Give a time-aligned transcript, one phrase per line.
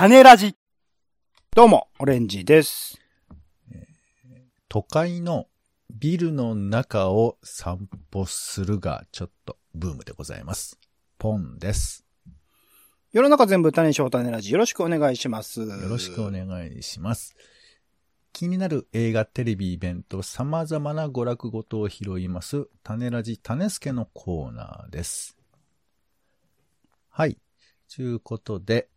[0.00, 0.56] 種ラジ。
[1.54, 2.98] どうも、オレンジです。
[4.66, 5.46] 都会の
[5.90, 10.78] ビルの中を散歩するがちょっとブームでございます。
[11.18, 12.06] ポンです。
[13.12, 14.52] 世の中全部種賞種ラジ。
[14.52, 15.60] よろしくお願いします。
[15.60, 17.36] よよろしくお願いします。
[18.32, 25.36] 気になる映画、テレビ、イベント、様々な娯楽ごとを拾います、種ラジ種助のコーナーです。
[27.10, 27.36] はい。
[27.94, 28.88] ということで、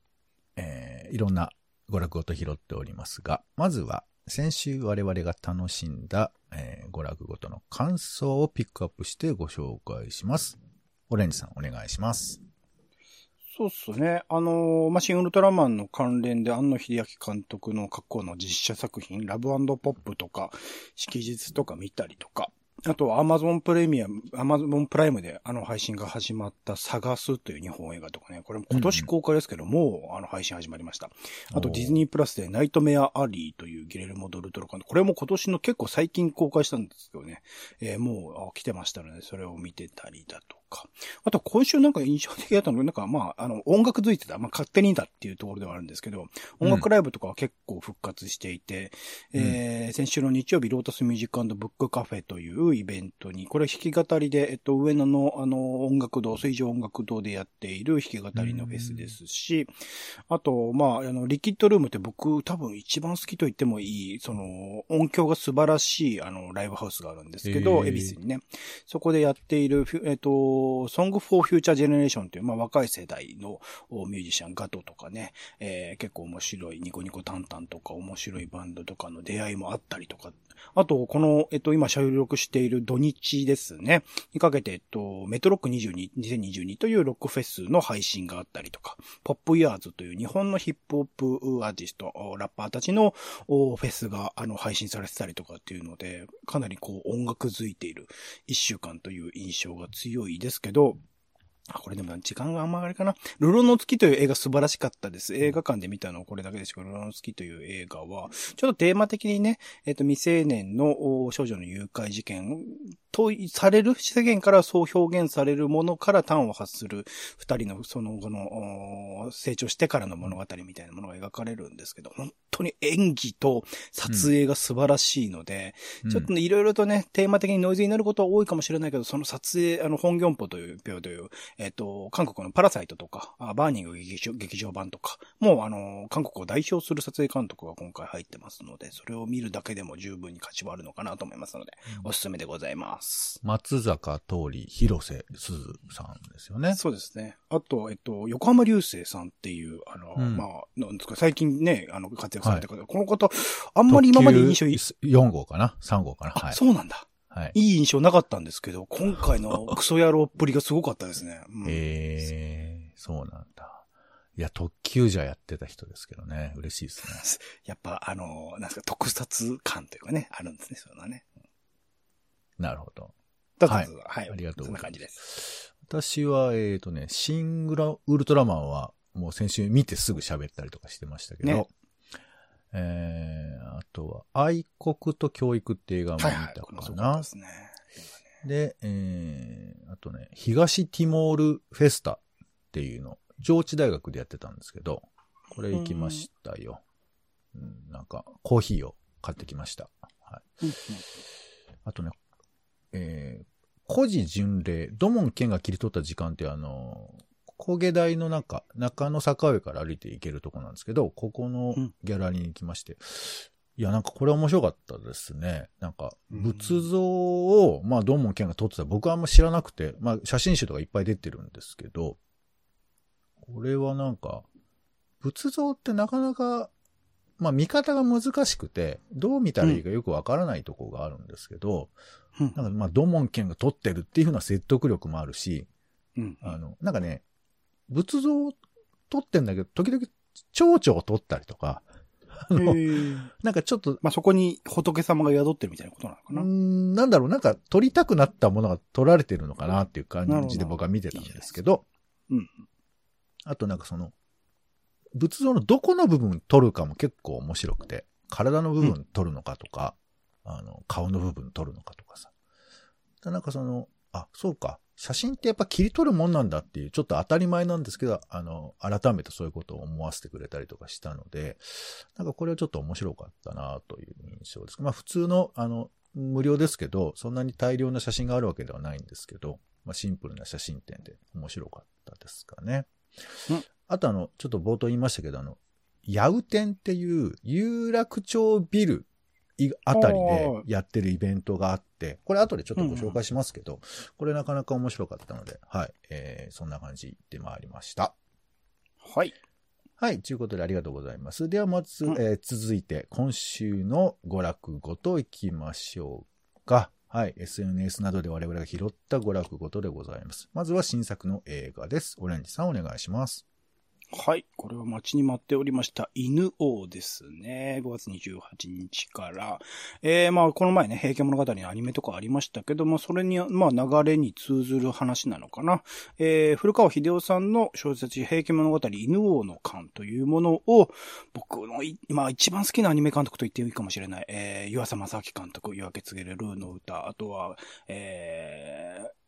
[0.55, 1.49] えーいろんな
[1.91, 10.57] 娯楽ごと拾っておりますが、まずは、先週我々が楽しんだ、えー娯楽ごとの感想をピックアップしてご紹介します。
[11.09, 12.41] オレンジさん、お願いします。
[13.55, 14.23] そうっすね。
[14.29, 20.49] あのー、マシンウルトラマンの関連で庵野秀明監督の過去の実写作品、ラブポップとか、
[20.95, 22.49] 式日とか見たりとか、
[22.85, 31.09] あと、アマゾンプレミアム、アマゾンプライムであの配信が始まった探すという日本映画とかね、これも今年公開ですけど、もうあの配信始まりました。
[31.53, 34.89] あとディズニープラスでナイトメアアリーというギレルモ・ドルトロ監督。
[34.89, 37.41] これも今年の結構最近公開したんですけどね。
[37.79, 40.89] えーもうあ来てましたので、それを見てたりだとか。
[41.23, 44.37] あと今週なんか印象的だったのが、なんかまあ、あの、音楽づいてた。
[44.37, 46.25] まあ勝手にだっていうところではあるんですけど、
[46.59, 48.91] 音楽ライブとかは結構復活していて、
[49.33, 59.67] えー先週の日曜日、ロータスミュージックブックカフェというイベントに、これ弾き語りで、えっと、上野のあの、音楽堂、水上音楽堂でやっている弾き語りのフェスですし、
[60.29, 68.39] あと、まあ、あの、リキッドルームって僕多分一番好きと言ってもいい、その、音響が素晴らしい、あの、ライブハウスがあるんですけど、恵比寿にね。
[68.85, 70.31] そこでやっているえっと、
[70.87, 73.59] Song for Future Generation という、まあ、若い世代の
[73.91, 80.31] ミュージシャン、ガトとかね、えー結構面白い、ニコニコタンタンとか面白いバンドとかの出会いもあったりとか、
[80.75, 93.13] あと、この、えっと、今収録している土日ですね、にかけて、えっと、メトロック22、2022というロックフェスの配信があったりとか、ポップイヤーズという日本のヒップホップアーティスト、ラッパーたちの
[93.47, 98.07] フェスがあの配信されてたりとかっていうので、かなりこう音楽づいている
[98.47, 100.52] 一週間という印象が強いです。
[100.53, 100.97] ですけど、
[101.69, 103.15] あ、これでも時間があんまりあれかな。
[103.39, 105.33] ルロの月という映画素晴らしかったです。
[105.33, 112.65] 映画館で見たのはこれだけですけど、ルロの月という映画は、ちょっとテーマ的にね、えっ、と、未成年のお少女の誘拐事件
[113.13, 117.05] とされる、世間からそう表現されるものから端を発する
[117.37, 125.75] 二人のその後のお成長してからの物語みたいなものが描かれるんですけど、本当に演技と撮影が素晴らしいので、
[126.11, 143.39] ちょっとね、いろいろとね、テーマ的にノイズになることは多いかもしれないけど、その撮影、あの、本業歩という、という、えっ、と、韓国のパラサイトとか、あバーニング劇場劇場版とか、もうあの、韓国を代表する撮影監督が今回入ってますので、それを見るだけでも十分に価値はあるのかなと思いますので、おすすめでございます。
[143.43, 146.75] 松坂桃李、広瀬すずさんですよね。
[146.75, 147.37] そうですね。
[147.49, 153.29] あと、えっと、横浜流星さんっていう、あの、うんまあ、なんですか、最近ね、あの、活躍された方、この方、
[153.73, 156.33] あんまり今まで印象いい、4号かな ?3 号かな？
[156.35, 156.53] あ、はい。
[156.53, 157.07] そうなんだ。
[157.33, 157.51] はい。
[157.55, 161.41] いい印象なかったんですけど、今回のクソ野郎っぷりがすごかったですね。
[161.49, 163.85] うんえー、そうなんだ。
[164.37, 166.53] いや、特急じゃやってた人ですけどね。
[166.55, 167.49] 嬉しいですね。
[167.65, 171.25] やっぱ、あの、なんですか、特撮感というかね、あるんですね、そういうのはね。
[172.59, 173.13] なるほど。
[173.59, 174.29] どうぞはいはい。
[174.29, 175.75] ありがとうそんなございます感じです。
[175.87, 181.67] 私は、えっ、とね、シングラ、ウルトラマンは、もう先週見てすぐ喋ったりとかしてましたけど、ね
[182.73, 186.53] えー、あとは、愛国と教育って映画も見はいはい。
[186.53, 187.17] たかこれもすごかったな。
[187.17, 187.43] ですね。
[188.45, 192.17] で、えー、あとね、東ティモールフェスタっ
[192.71, 195.03] ていうの、上智大学でやってたんですけど、
[195.49, 196.81] これ行きましたよ。
[197.55, 199.89] うん、なんか、コーヒーを買ってきました。
[200.19, 200.65] はい。
[201.85, 202.11] あとね、
[202.91, 207.13] えー、古事巡礼、土門健が切り取った時間ってあの、
[207.63, 212.97] 工芸台の中、中野坂上から歩いて行けるとこなんですけど、ここのギャラリーに行きまして、
[213.77, 215.69] いや、なんかこれ面白かったですね。
[215.79, 222.17] なんか、仏像を、まあ、土門健が撮ってた僕はあんま知らなくて、まあ、写真集とかいっぱい出てるんですけど、
[223.39, 224.43] これはなんか、
[225.21, 226.69] 仏像ってなかなか、
[227.37, 231.89] まあ見方が難しくて、どう見たらいいかよくわからないとこがあるんですけど、
[232.41, 235.65] うんなんかまあ土門剣が撮ってるっていうふうな説得力もあるし、
[236.17, 236.37] うん。
[236.41, 237.23] あの、なんかね、
[237.93, 238.53] 仏像を
[239.09, 240.05] 撮ってんだけど、時々
[240.51, 241.81] 蝶々を撮ったりとか、
[243.43, 246.41] なんかちょっと、まあ、そこに仏様が宿ってるみたいなことなのかな。
[246.41, 251.85] んなんだろう、なんか撮りたくなったものが撮られてるのかなっていう感じで僕は見てたんですけど、
[252.29, 252.67] いいじゃない
[253.45, 254.11] あとなんかその、
[255.13, 259.95] 仏像のどこの部分撮るかも結構面白くて、体の部分撮るのかとか、
[260.43, 262.31] あの、顔の部分撮るのかとかさ。
[263.21, 264.79] だなんかその、あ、そうか。
[264.95, 271.57] 写真ってやっぱ切り取るもんなんだっていう、ちょっと当たり前なんですけど、あの、改めてそういうことを思わせてくれたりとかしたので、
[272.15, 274.81] なんかこれはちょっと面白かったなという印象です。
[274.81, 282.85] まあ普通の、あの、無料ですけど、そんなに大量な写真があるわけではないんですけど、まあシンプルな写真展で面白かったですかね。
[283.49, 285.57] うんあとあの、ちょっと冒頭言いましたけど、あの、
[286.03, 289.05] ヤウ展っていう有楽町ビルい
[289.85, 293.79] あたりでやってるイベントがあって、これ後でちょっとご紹介しますけど、
[294.17, 298.13] これなかなか面白かったので、はい、えー、そんな感じで回りました。
[299.15, 299.33] はい。
[299.95, 301.47] はい、ということでありがとうございます。
[301.47, 306.91] ではまず、うんえー続いて今週の娯楽ごといきましょうか。
[307.07, 310.49] はい、SNS などで我々が拾った娯楽ごとでございます。
[310.53, 312.15] まずは新作の映画です。
[312.17, 313.52] オレンジさんお願いします。
[314.15, 314.45] はい。
[314.57, 316.11] これは待ちに待っておりました。
[316.13, 317.81] 犬王ですね。
[317.83, 319.59] 5月28日から。
[320.03, 325.81] えー、まあ、この前ね、平家物語のアニメとかありましたけども、それに、まあ、流れに通ずる話なのかな。
[326.19, 330.89] えー、古川秀夫さんの小説、平家物語、犬王の巻というものを、
[331.33, 334.25] 僕の、まあ、一番好きなアニメ監督と言っていいかもしれない。
[334.27, 339.22] えー、湯浅正明監督、夜明け告げるルーの歌、あとは、えー、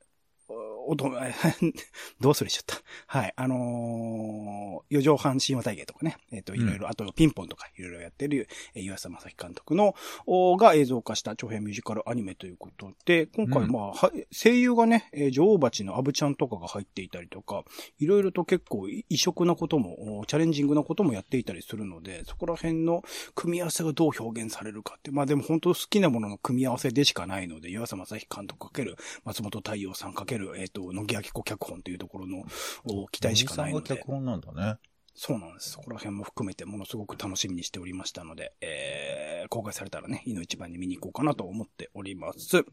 [0.88, 1.12] おと、
[2.22, 2.64] どうするしちゃっ
[3.08, 3.20] た？
[3.20, 3.34] はい。
[3.36, 6.18] あのー、四畳半神話体系とかね。
[6.32, 9.96] えっ、と、いろいろ、あとピンポンとかいろいろやってる、えー、岩佐正樹監督の、
[10.26, 17.66] おが映像化した長編ミュージカルアニメということで、今回、うんまあ、は声優がね、えー女王蜂のアブちゃんとかが入っていたりとか、
[18.00, 23.04] いろいろと結構い異色なことも、おチャレンジングなこともやっていたりするので、そこら辺の
[23.34, 28.96] 組み合わせがどう表現されるかって、まあでも本当好きなものの組み合わせでしかないので、岩佐正樹監督かける
[29.26, 32.44] 松本太陽さんかける、えっ、と、野木明子脚本というところの
[32.84, 34.12] お期待しかないのでおじさんが脚。
[34.12, 34.80] 本なんだね。
[35.18, 35.72] そうなんです。
[35.72, 42.66] そこら辺も含めてものすごく楽しみにしておりましたので、えー、公開されたらね、いの一番に見に行こうかなと思っております。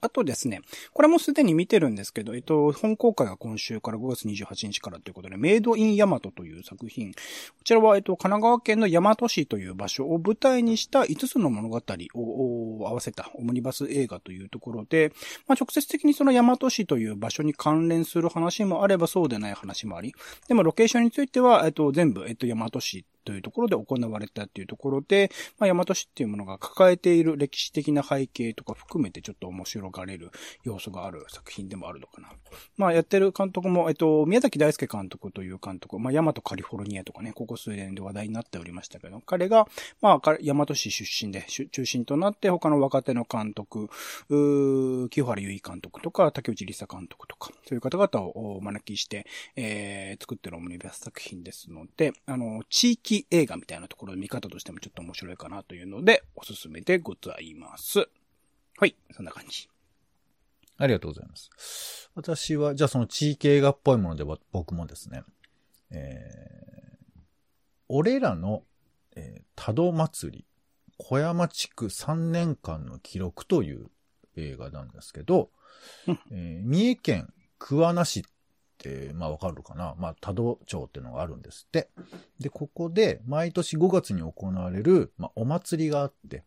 [0.00, 0.60] あとですね、
[0.92, 7.12] これもすでに見てるんですけど、えっと、本公開が今週から5月28日からということで、メイドインヤマトという作品。
[7.12, 7.18] こ
[7.64, 11.80] ちらは、えっと、神奈川県の大和市という場所を舞台にした5つの物語
[12.14, 15.12] を合わせたオムニバス映画というところで、
[15.46, 20.14] まあ、直接的にその大和市という場所に関連する話もあればそうでない話もあり、
[20.48, 30.30] でもロケーションについては、えっと、全部、えっと、大和市というところで行われたっていうところで、まあ、大和市っていうものが抱えている歴史的な背景とか含めてちょっと面白がれる
[30.64, 32.28] 要素がある作品でもあるのかな。
[32.76, 39.66] まあ、やってる監督も、えっと、宮崎大輔監督という監督、まあ、大和カリフォルニアとかね、ここ数年で話題になっておりましたけど、彼が、
[40.00, 43.88] まあ、大和市出身で、中心となって他の若手の監督、
[44.28, 49.26] う清原結衣監督とか、竹内梨沙監督とか、そういう方々をお招きして、
[49.56, 58.08] えー、作ってるオムニバス作品ですので、あの、地域映画みたいなところの見方としてもちょっと面白いかなというので、おすすめでございます。
[58.78, 59.68] はい、そんな感じ。
[60.76, 62.10] ありがとうございます。
[62.14, 65.22] 私は、じゃあその地域映画っぽいものでは僕もですね、
[65.90, 67.20] えー、
[67.88, 68.62] 俺らの、
[69.14, 70.44] えー、多度祭り、
[70.98, 73.86] 小山地区3年間の記録という
[74.36, 75.50] 映画なんですけど、
[76.06, 78.22] うんえー三重県桑名市っ
[78.84, 81.88] て、まあわかるかなまあ多度町っていうのがあるんですって。
[82.38, 86.44] で、ここで毎年5月に行われる、まあ、お祭りがあって、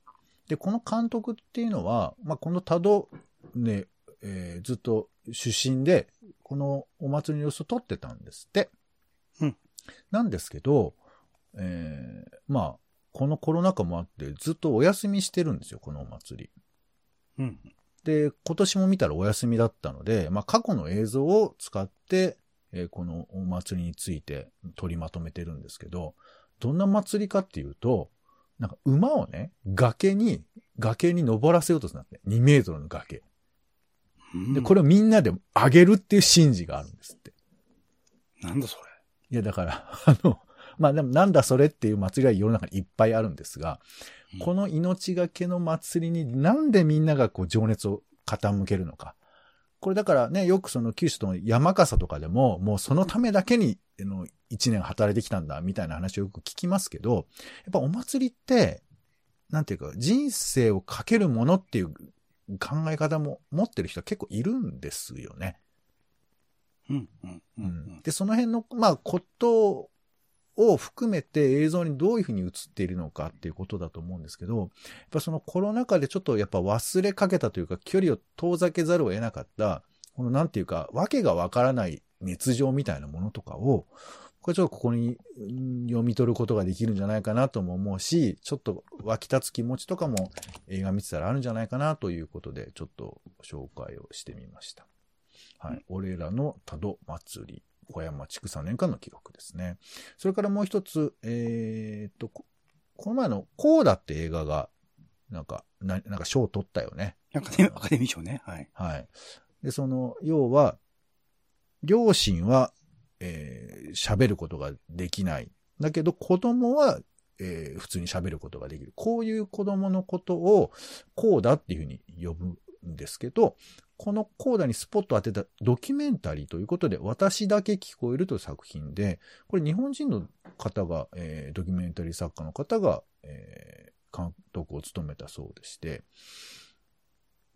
[0.47, 3.09] で、この監督っていうのは、まあ、この多度
[3.55, 3.85] ね、
[4.21, 6.07] えーずっと出身で、
[6.43, 8.69] このお祭りの様子を撮ってたんですって。
[9.41, 9.57] うん
[10.11, 10.93] なんですけど、
[11.57, 12.75] えーまあ、
[13.13, 16.49] このコロナ禍もあって、ずっとお休みしてるんですよ、このお祭り。
[17.39, 17.59] うん。
[18.07, 22.37] で、今年も見たらお休みだったので、まあ、過去の映像を使って、
[22.71, 26.15] えーこのお祭りについて取りまとめてるんですけど、
[26.61, 28.09] どんな祭りかっていうと、
[28.59, 30.41] なんか馬をね、崖に、
[30.79, 32.21] 崖に登らせようとするんだって。
[32.29, 33.23] 2メートルの崖。
[34.53, 37.33] で、これ、れをみんなで上げるっていう神事があるんですって。
[38.41, 38.83] なんだそれ。
[39.31, 40.39] いや、だから、あの、
[40.77, 43.79] まあでもなんだそれっていう祭りは世の中にいっぱいあるんですが、
[44.33, 49.15] うんこの命がけの祭りになんでみんながこう情熱を傾けるのか。
[49.79, 57.25] これだからね、よくその九州の山笠とかでも、もうそのためだけに、あの、一年働いてきたんだ、みたいな話をよく聞きますけど、やっ
[57.71, 58.83] ぱお祭りって、
[59.49, 61.93] なんていうか、人生をかけるものっていう
[62.59, 65.59] 考え方も持ってる人は結構いるんですよね。
[66.89, 68.01] うん、うん、うん。
[68.01, 69.89] で、その辺の、まあ、こと
[70.57, 74.69] を含めて映像にどういうふうに映っているのかっていうことだと思うんですけど、やっ
[75.11, 79.83] ぱそのコロナ禍でちょっとやっぱ忘れかけたというか、距離を遠ざけざるを得なかった、
[80.15, 83.85] このなんていうか、わけがわからない熱情みたいなものとかを、
[84.41, 90.31] これちょっとここにうん読み取ることができるんじゃないかなとも思うし、ちょっと湧き立つ気持ちとかも
[90.69, 94.87] 映画見てたらあるんじゃないかなということで、ちょっと紹介をしてみました。
[95.59, 95.83] はい。
[95.89, 99.77] 俺らの多度祭り、小山地区3年間の記録ですね。
[100.17, 102.45] それからもう一つ、えーっと、こ
[102.95, 104.69] この前のコーダって映画が、
[105.29, 107.15] なんか、ななんか賞を取ったよね。
[107.35, 108.41] アカデミー、アカデミー賞ね。
[108.45, 108.69] はい。
[108.73, 109.07] はい。
[109.63, 110.77] で、その、要は、
[111.83, 112.73] 両親は、
[113.19, 115.49] えー喋ることができない。
[115.79, 116.99] だけど、子供は、
[117.39, 118.93] えー普通に喋ることができる。
[118.95, 120.71] こういう子供のことを、
[121.15, 122.57] こうだっていうふうに呼ぶん
[122.95, 123.55] ですけど、
[123.97, 130.27] このコーダにスポット当てたドキュメンタリーということで、私だけ聞こえるという作品で、これ日本人の
[130.57, 136.03] 方が、えードキュメンタリー作家の方が、えー監督を務めたそうでして、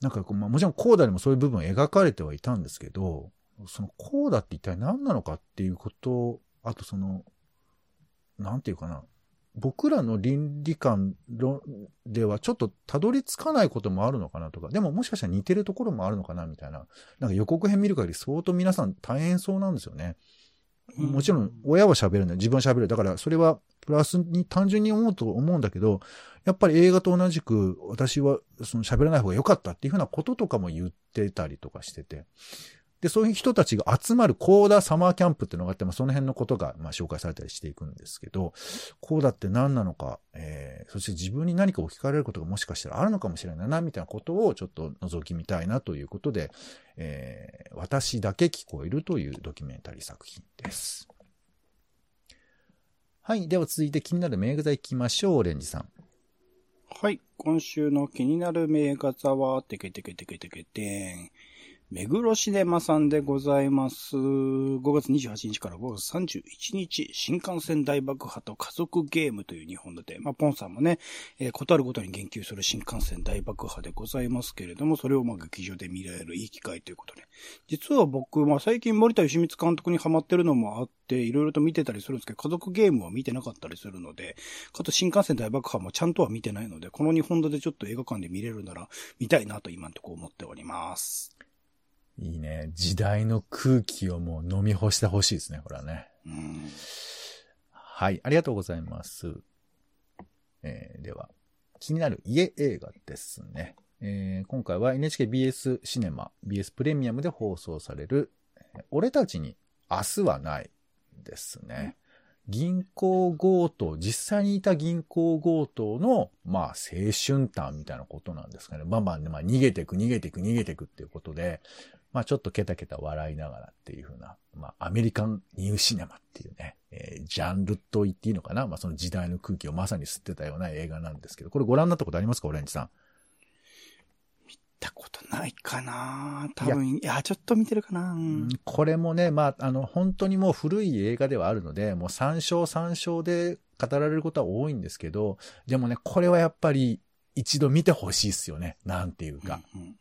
[0.02, 3.32] なんかこう、まあ、もちろんコーダにもそういう部分描かれてはいたんですけど、
[3.68, 7.24] そのコーダって一体何なのかっていうこと、あとその、
[8.38, 9.04] なんていうかな、
[9.56, 11.62] 僕らの倫理観論
[12.06, 16.86] ではちょっとたどり着かないこともあるのかなとか、でももしかしたら似てるところもあるのかなみたいな、
[17.20, 20.16] なんか予告編見る限り相当皆さん大変そうなんですよね。
[20.98, 22.38] もちろん、親は喋るんだよ。
[22.38, 22.88] 自分は喋る。
[22.88, 26.02] だから、それは、プラスに単純に思うと思うんだけど、
[26.44, 32.26] やっぱり映画と同じく、私は、その喋らない方が良かったっていうふうなこととかも言ってたりとかしてて。
[33.02, 38.54] で、そういう人たちが集まるコーダサマーキャンプっていうのがあって、まあ、その辺のことが、まあ、紹介されたりしていくんですけど、
[39.00, 46.52] コーダって何なのか、えー、そして自分に何か置き換えられることがもしかしたらあるのかもしれないな、みたいなことをちょっと覗き見たいなということで、
[46.96, 51.08] えー、私だけ聞こえるというドキュメンタリー作品です。
[53.24, 53.48] はい。
[53.48, 55.90] では続いて気になる名画座行きましょう、オレンジさん。
[56.90, 57.20] はい。
[57.38, 61.32] 今週の気になる名画座は、てけてけてけてけてん。
[61.94, 64.16] 目黒シネマさんでございます。
[64.16, 70.20] 5月28日から5月31日、新幹線大爆破と家族ゲームという日本立て。
[70.20, 71.00] まあ、ポンさんもね、
[71.38, 77.24] えー、ことあるごとに言及する新幹線大爆破でございますけれども、それをまあ劇場で見られるいい機会ということで。
[77.68, 84.38] 実は僕、まあ、最近森田義満監督にハマってるのもあって、いろいろと見てたりするんですけど、家族ゲームは見てなかったりするので、
[84.72, 88.88] かと新幹線大爆破もちゃんとは見てないので、この日本立てちょっと映画館で見れるなら
[89.20, 91.36] 見たいなと今のとこ思っております。
[92.18, 92.72] いいね。
[92.74, 96.10] 時代の空気をもう飲み干してほしいですね、これはね。
[96.26, 96.70] うん。
[97.72, 99.34] はい、ありがとうございます。
[100.64, 101.30] えーでは、
[101.80, 103.76] 気になる家映画ですね。
[104.02, 109.56] えー今回は NHKBS シネマ、BS プレミアムで放送される、えー俺たちに
[109.90, 110.70] 明日はない
[111.24, 111.98] ですね。
[112.50, 118.84] 銀行強盗、実際にいた銀行強盗の、まあ、青春譚みたいなことなんですかね。
[118.86, 121.62] バンバンで、まあ、逃げてく、逃げてく、逃げてくっていうことで、
[122.14, 132.90] まあ、ちょっとケタケタ笑いながらっていう風な、まあ、アメリカンニューシネマっていうね、えージャンルと言っていいのかなまあ、その時代の空気をまさに吸ってたような映画なんですけど、これご覧になったことありますかオレンジさん。
[134.82, 147.00] 見たことないかな多分、いやちょっと見てるかな、うんこれもね、まあ、あの、本当にもう古い映画ではあるので、もう参照参照で語られることは多いんですけど、でもね、これはやっぱり
[147.36, 148.78] 一度見てほしいっすよね。
[148.84, 149.62] なんていうか。
[149.76, 149.96] うん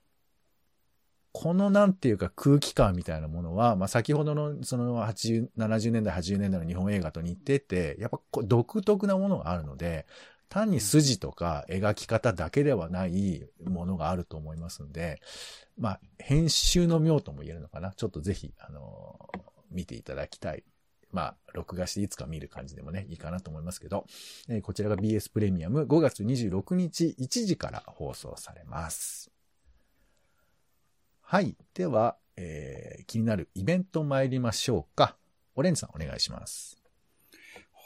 [1.32, 10.06] このなんていうか空気感みたいなものは、まあ、先ほどのその80、70年代、80年代の日本映画と似てて、やっぱ独特なものがあるので、
[10.50, 15.22] 単に筋とか描き方だけではないものがあると思いますんで、
[15.78, 17.92] まあ、編集の妙とも言えるのかな。
[17.92, 19.16] ちょっとぜひ、あの
[19.70, 20.64] 見ていただきたい。
[21.12, 24.06] まあ、録画していつか見る感じでもね、いいかなと思いますけど、
[24.48, 29.30] えーこちらが BS プレミアム5月26日1時から放送されます。
[31.22, 31.56] はい。
[31.74, 35.16] では、えー気になるイベント参りましょうか。
[35.54, 36.79] オレンジさんお願いします。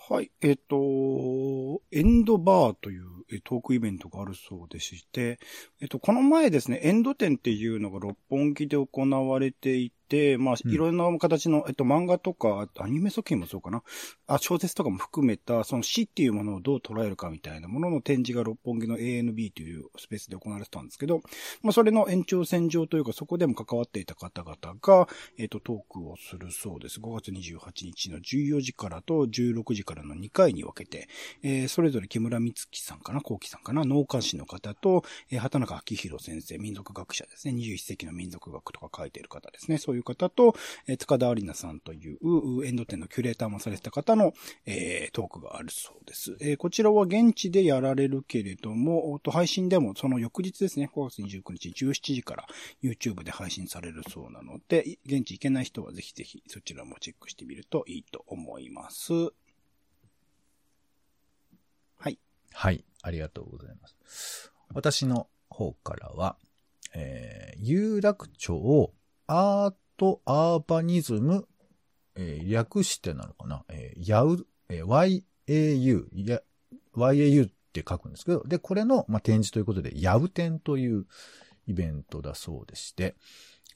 [0.07, 0.31] はい。
[0.43, 3.05] えっ、と、エンドバーという
[3.43, 5.39] トークイベントがあるそうでして、
[5.81, 9.95] えっ、と、この前ですね、エンド展っていうのが六本木で行われていて、
[10.39, 13.83] まあ、うんいろんな形の、えっと、漫画とか、アニメ作品もそうかな。
[14.27, 21.23] あ、小説とかも含めた、その死っていうものをどう捉えるかみたいなものの展示が六本木の ANB というスペースで行われてたんですけど、
[21.63, 25.09] まあ、それの延長線上というか、そこでも関わっていた方々が、
[25.39, 27.01] えっ、と、トークをするそうです。
[27.01, 31.09] 5月28日の14時からと16時からの2回に分けて、
[31.43, 40.57] えーそれぞれ木村光樹さんかな、幸喜さんかな、農家士の方と、えー畑中明宏先生、民族学者ですね、21世紀の民族学とか書いている方ですね、そういうそういう方と、
[40.89, 44.33] えー、塚田有奈さんというエンド店のキュレーターもされてた方の、
[44.67, 46.37] えー、トークがあるそうです。
[46.41, 52.47] えー、こちらは現地でやられるけれども、と配信でもその翌日ですね、5月29日17時から
[52.83, 59.13] YouTube で配信されるそうなので、現地行けない人はぜひぜひそちらもチェックしてみるといいと思います。
[59.13, 59.31] は
[62.09, 62.19] い。
[62.53, 62.85] はい。
[63.03, 64.51] ありがとうございます。
[64.73, 66.37] 私の方からは、
[66.95, 68.93] えー、有楽町
[69.27, 71.47] アートアーバニズム、
[72.17, 76.41] えー、略してなのかな、えー、やう、えー、YAU、や、
[76.95, 81.07] YAU って書くんですけど、で、これの、まあ、展示ということで、ヤウ展という
[81.67, 83.17] イベントだそうでして、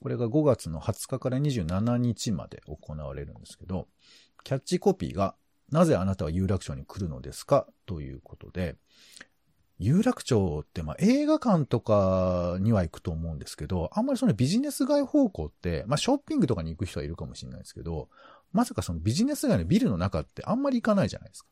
[0.01, 3.89] これが5月の20日から27日まで行われるんですけど、
[4.45, 5.35] キャッチコピーが、
[5.71, 7.67] なぜあなたは有楽町に来るのですか？
[7.85, 8.77] ということで、
[9.79, 18.09] 有楽町ってまあ映画館とかには行くと思うんですけど、あんまりそのビジネス街方向って、まあショッピングとかに行く人はいるかもしれないですけど、
[18.53, 21.49] まさかそのビジネス街のビルの中ってあんまり行かないじゃないですか。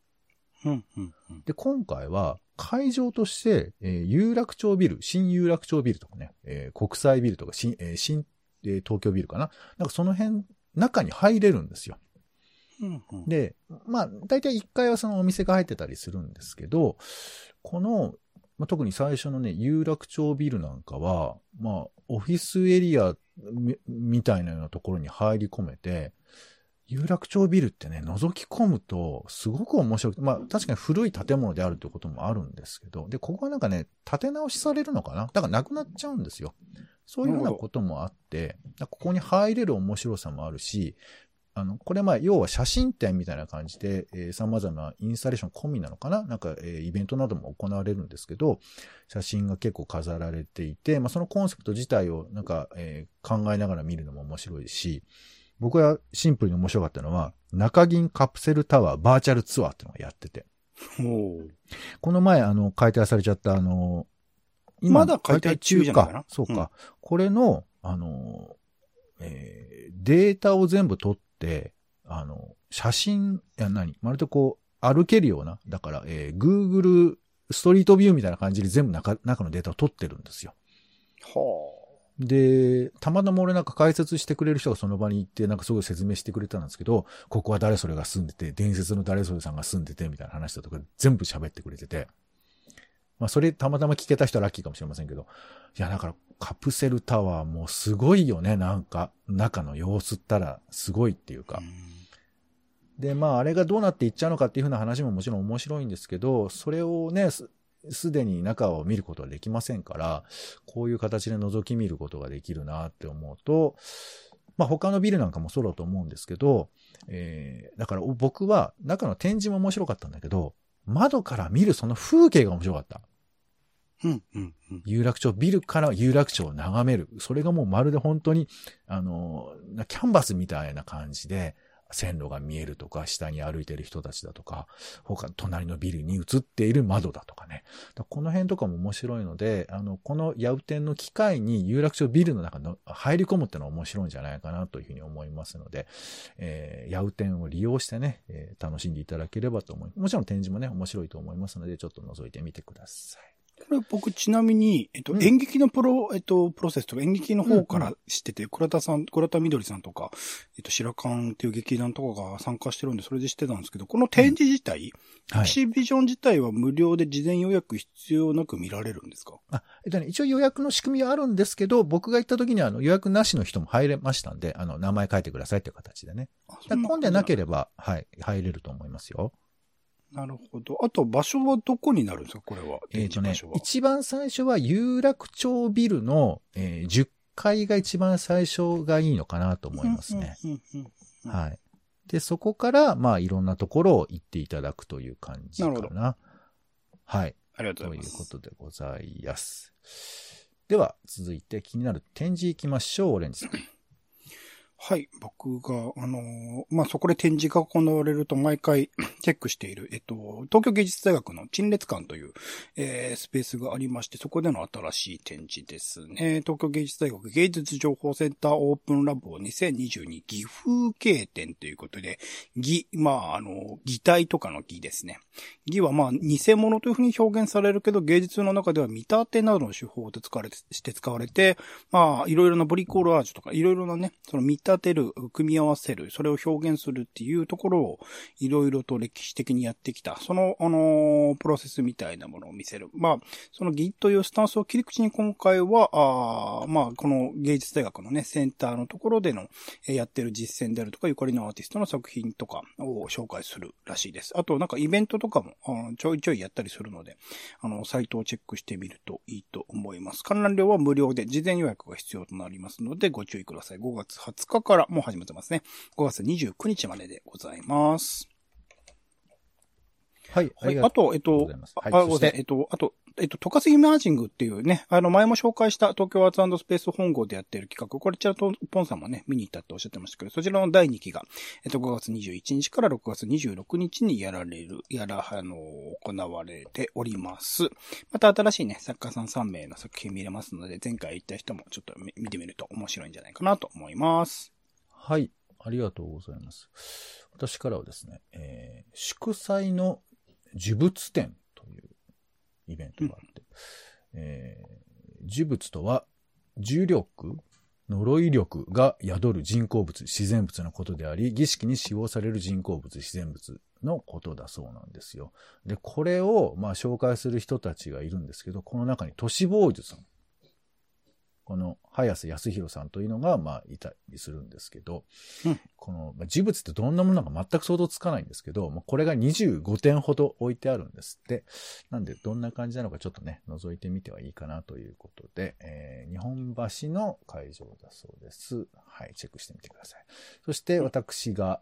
[0.64, 8.25] うんうんうん、で、今回は会場として、えー、有楽町ビル、新有楽町ビルとかね、えー、国際ビルとか新、えー、新、
[8.64, 9.50] えー、東京ビルかな。
[9.76, 11.99] なんかその辺、中に入れるんですよ。
[13.26, 13.56] で、
[13.87, 16.97] まあ、大体1階はそのお店が入ってたりするんですけど、
[17.62, 18.14] この、
[18.59, 23.14] まあ、特に最初のね、有楽町ビルなんかは、まあ、オフィスエリア
[23.87, 26.12] みたいなようなところに入り込めて、
[26.88, 35.26] 有楽町ビルってね、覗き込むと、すごく面白くて、まあ確かに古い建物であるということもあるんですけど、で、ここはなんかね、建て直しされるのかな？
[35.33, 36.54] だからなくなっちゃうんですよ。
[37.04, 40.97] そういうようなこともあって、ここに入れる面白さもあるし、
[41.58, 46.22] あの、これまあ、要は写真展みたいな感じで、えー、様々なインスタレーション込みなのかな？
[46.22, 48.60] なんか、えー、イベントなども行われるんですけど、
[49.08, 55.02] 写真が結構飾られていて、まあ、そのコンセプト自体をなんか、えー、考えながら見るのも面白いし、
[55.58, 60.44] 僕がシンプルに面白かったのは、中銀カプセルタワーバーチャルツアーっていうのがやってて。
[62.02, 64.06] この前、あの、解体されちゃった、あの、
[64.82, 66.12] 今、まだ解体中じゃないか。
[66.12, 66.68] なそうか、うん、
[67.00, 68.56] これの、あの、
[69.20, 71.25] えー、データを全部取って、
[72.04, 73.96] あの、写真、いや何？
[74.00, 77.16] まるでこう、歩けるような、だから、えー、Google
[77.50, 80.54] ストリートビューみたいな感じで全部中中のデータを取ってるんですよ。
[81.34, 81.86] はあ。
[82.18, 92.08] で、たまたま俺なんか解説してくれる人がその場に行って、なんかすごい説明してくれたんですけど、ここは誰それが住んでて、伝説の誰それさんが住んでて、みたいな話だとか全部喋ってくれてて、
[93.18, 95.26] まあそれたまたま聞けた人はラッキーかもしれませんけど、
[95.78, 101.62] いやだからカプセルタワーもすごいよね、なんか、中の様子ったらすごいっていうか。
[102.99, 110.25] で、まああれがどうなっていっちゃうのかっていうふうな話ももちろん面白いんですけど、それをね、すでに中を見ることはできませんから、
[110.66, 113.76] こういう形で覗き見ることができるなって思うと、
[114.56, 116.68] まあ他のビルなんかもそうだと思うんですけど、
[117.08, 120.54] えー、だから僕は中の展示も面白かったんだけど、
[120.86, 123.00] 窓から見るその風景が面白かった。
[124.04, 127.09] うんうんうん、有楽町、ビルから有楽町を眺める。
[127.19, 128.49] それがもうまるで本当に、
[128.87, 129.54] あの、
[129.89, 131.54] キャンバスみたいな感じで、
[131.91, 134.67] 線路が見えるとか、下に歩いてる人たちだとか、
[135.04, 137.63] 他、隣のビルに映っている窓だとかね。
[138.09, 145.87] この辺とかも面白いので、あの、このヤウ店の機会に有楽町ビルの中の入り込むってのは面白いんじゃないかなというふうに思いますので、
[146.39, 150.00] えー、ヤウ店を利用してね、えー、楽しんでいただければと思います。
[150.00, 153.35] もちろん展示もね、面白いと思いますので、ちょっと覗いてみてください。
[153.69, 160.10] これ僕ちなみに、えっと、うん、演劇のプロ、えっと、プロセスとか演劇の方から知ってて、うんうん、倉田さん、倉田みどりさんとか、
[160.56, 164.92] えっと、白勘っていう劇団とかが参加してるんで、それで知ってたんですけど、この展示自体、
[165.34, 169.40] うん、エキシビジョン自体は無料で事前予約必要なく見られるんですか？
[169.50, 176.28] あ、えっとね、一応予約の仕組みはあるんですけど、僕が行った時にはあの予約なしの人も入れましたんで、あの、名前書いてくださいっていう形でね。
[176.69, 179.32] 混んでなければ、はい、入れると思いますよ。
[180.12, 180.78] なるほど。
[180.82, 182.42] あと場所はどこになるんですか？
[182.45, 182.80] これは。
[182.92, 190.36] えっ、ー、とね、一番最初は有楽町ビルの、えー、10階が一番最初がいいのかなと思いますね。
[191.25, 191.58] はい。
[192.06, 195.90] で、そこから、まあ、いろんなところを行っていただくという感じかな。
[195.90, 196.16] な。
[197.04, 197.34] はい。
[197.56, 198.10] ありがとうございます。
[198.10, 199.73] ということでございます。
[200.69, 203.50] では、続いて気になる展示行きましょう、オレンジさん。
[204.88, 205.08] はい。
[205.18, 208.88] 僕が、あのー、まあ、そこで展示が行われると毎回
[209.20, 212.32] チェックしている、えっと、東京芸術大学の陳列館という、
[212.76, 216.40] えー、スペースがありまして、そこでの新しい展示ですね。
[216.46, 222.20] 東京芸術大学芸術情報センターオープンラボ2022技風景展ということで、
[222.54, 225.18] 技、まあ、あの、擬態とかの技ですね。
[225.68, 231.58] 技はまあ、偽物というふうに表現されるけど、芸術の中では見立てなどの手法で使われて、して使われて、
[231.90, 237.99] まあ、いろいろなブリコールアージュとか、いろいろなね、その見立ててる、組み合わせる、それを表現するっていうところを
[238.39, 242.89] いろいろと歴史的にやってきた、その、あのー、プロセスみたいなものを見せる。
[242.95, 243.19] まあ、
[243.52, 249.49] その Git というスタンスを切り口に今回は、あまあ、この芸術大学のね、センターのところでの、
[249.89, 254.32] えやってる実践であるとか、ゆかりのアーティストの作品とかを紹介するらしいです。
[254.36, 257.17] あと、なんかイベントとかも、あちょいちょいやったりするので、
[257.60, 260.23] あの、サイトをチェックしてみるといいと思います。
[260.23, 263.78] 観覧料は無料で、事前予約が必要となりますので、ご注意ください。
[263.78, 265.62] 5月20日からもう始めてますね。
[265.96, 268.28] 5月29日まででございます。
[270.30, 270.52] はい。
[270.60, 270.78] はい。
[270.80, 272.36] あと、えっと、あ、ごめん。
[272.36, 281.22] えっと、あと、えっと、トカスイマージングっていうね、あの、前も紹介した東京アーツスペース本郷でやってる企画、これちらとポンさんもね、見に行ったっておっしゃってましたけど、そちらの第2期が、
[281.64, 285.56] えっと、5月21日から6月26日にやられる、やら、あの、
[286.04, 287.70] 行われております。
[288.10, 294.55] また新しいね、作家さん3名の作品見れますので、前回行った人もちょっと見てみると面白いんじゃないかなと思います。
[295.08, 295.30] はい。
[295.60, 296.69] ありがとうございます。
[297.32, 300.00] 私からはですね、えー、祝祭の
[300.52, 301.82] 呪物展という
[302.66, 303.42] イベントがあって、
[304.14, 306.04] えー、呪物とは、
[306.56, 307.38] 重力、
[307.88, 315.32] 呪い力が宿る人工物、自然物のことであり、儀式に使用される人工物、自然物のことだそうなんですよ。
[315.64, 320.04] で、これを、まあ、紹介する人たちがいるんですけど、この中に都市ボーイズさん
[321.47, 325.04] この、早瀬康弘さんというのが、まあ、いたりするんですけど、
[325.45, 331.45] うん、この、まあ、事物ってどんなものか全く想像つかないんですけど、まあ、これが25点ほど置いてあるんですって。
[331.89, 338.67] なんで、どんな感じなのかちょっとね、覗いてみてはいいかなということで、えー、日本橋の会場だそうです。
[338.85, 340.04] はい、チェックしてみてください。
[340.45, 341.61] そして、私が、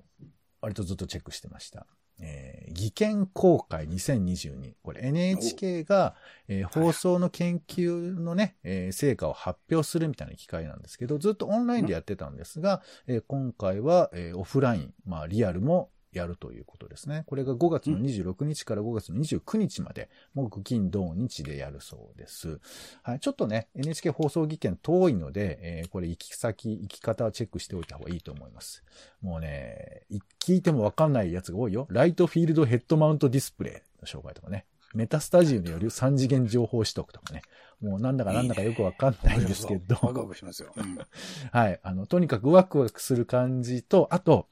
[0.62, 1.86] 割とずっとチェックしてました。
[2.20, 4.74] えー、技研公開2022。
[4.82, 6.14] これ NHK が、
[6.48, 17.24] えー、放送の研究のね、えー、成果を発表するみたいな機会なんですけど、ずっとオンラインでやってたんですが、えー、今回は、えー、オフライン、まあリアルもやるということですね。
[17.26, 22.60] これが5月の26日から5月の29日まで、木、金、土、日でやるそうです。
[23.02, 23.20] はい。
[23.20, 28.84] ちょっとね、NHK 放送技研遠いので、えー、これ行き先、行き方はチェックしておいた方がいいと思います。
[29.20, 30.02] もうね、
[30.40, 31.86] 聞いてもわかんないやつが多いよ。
[31.90, 34.66] ライトフィールドヘッドマウントディスプレイの紹介とかね。
[34.94, 37.42] メタスタジオによる3次元情報取得とかね。
[37.80, 39.98] もうなんだかなんだかよくわかんないんですけど。
[40.00, 40.72] ワクワクしますよ。
[41.50, 41.80] はい。
[41.82, 44.48] あの、とにかくワクワクする感じと、あと、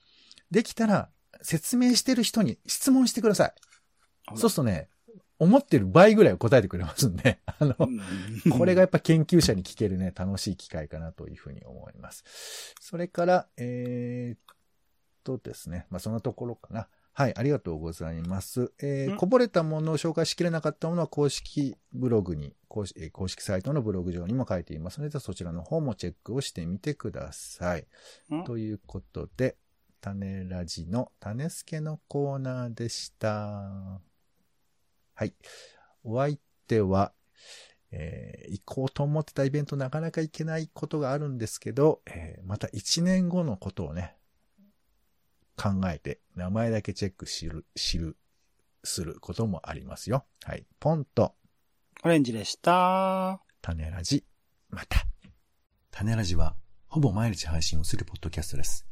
[0.51, 1.09] できたら
[1.43, 3.53] 説明してる人に質問してください。
[4.37, 4.89] そうするとね、
[5.39, 7.75] 思ってる倍ぐらい答えてくれますんで、 あの、
[8.57, 12.75] これがやっぱ研究者に聞けるね、楽しい機会かなというふうに思います。
[12.81, 14.57] それから、えー、っ
[15.25, 16.89] とですね、まあ、そのところかな。
[17.15, 18.73] はい、ありがとうございます。
[18.81, 27.87] えー、こぼれたものを紹介しきれなかったものは公式ブログに、公式公式サイトのブログ上にも書いていますので、そちらの方もチェックをしてみてください。
[28.47, 29.57] ということで、
[30.03, 33.29] 種ラジの種助のコーナーでした。
[35.15, 35.33] はい。
[36.03, 36.37] お相
[36.67, 37.13] 手は、
[37.93, 44.17] えー、行こうと思ってたイベントなかなか行けないことがあるんですけど、えー、また1年後のことをね、
[45.57, 48.17] 考えて名前だけチェックする、知る、
[48.83, 50.25] することもありますよ。
[50.45, 50.67] はい。
[50.81, 51.37] ポンと。
[52.03, 53.41] オレンジでした。
[53.61, 54.25] 種ラジ、
[54.69, 55.07] また。
[55.93, 56.57] 種ラジは、
[56.89, 58.92] ほぼ毎日配信をするポッドキャストです。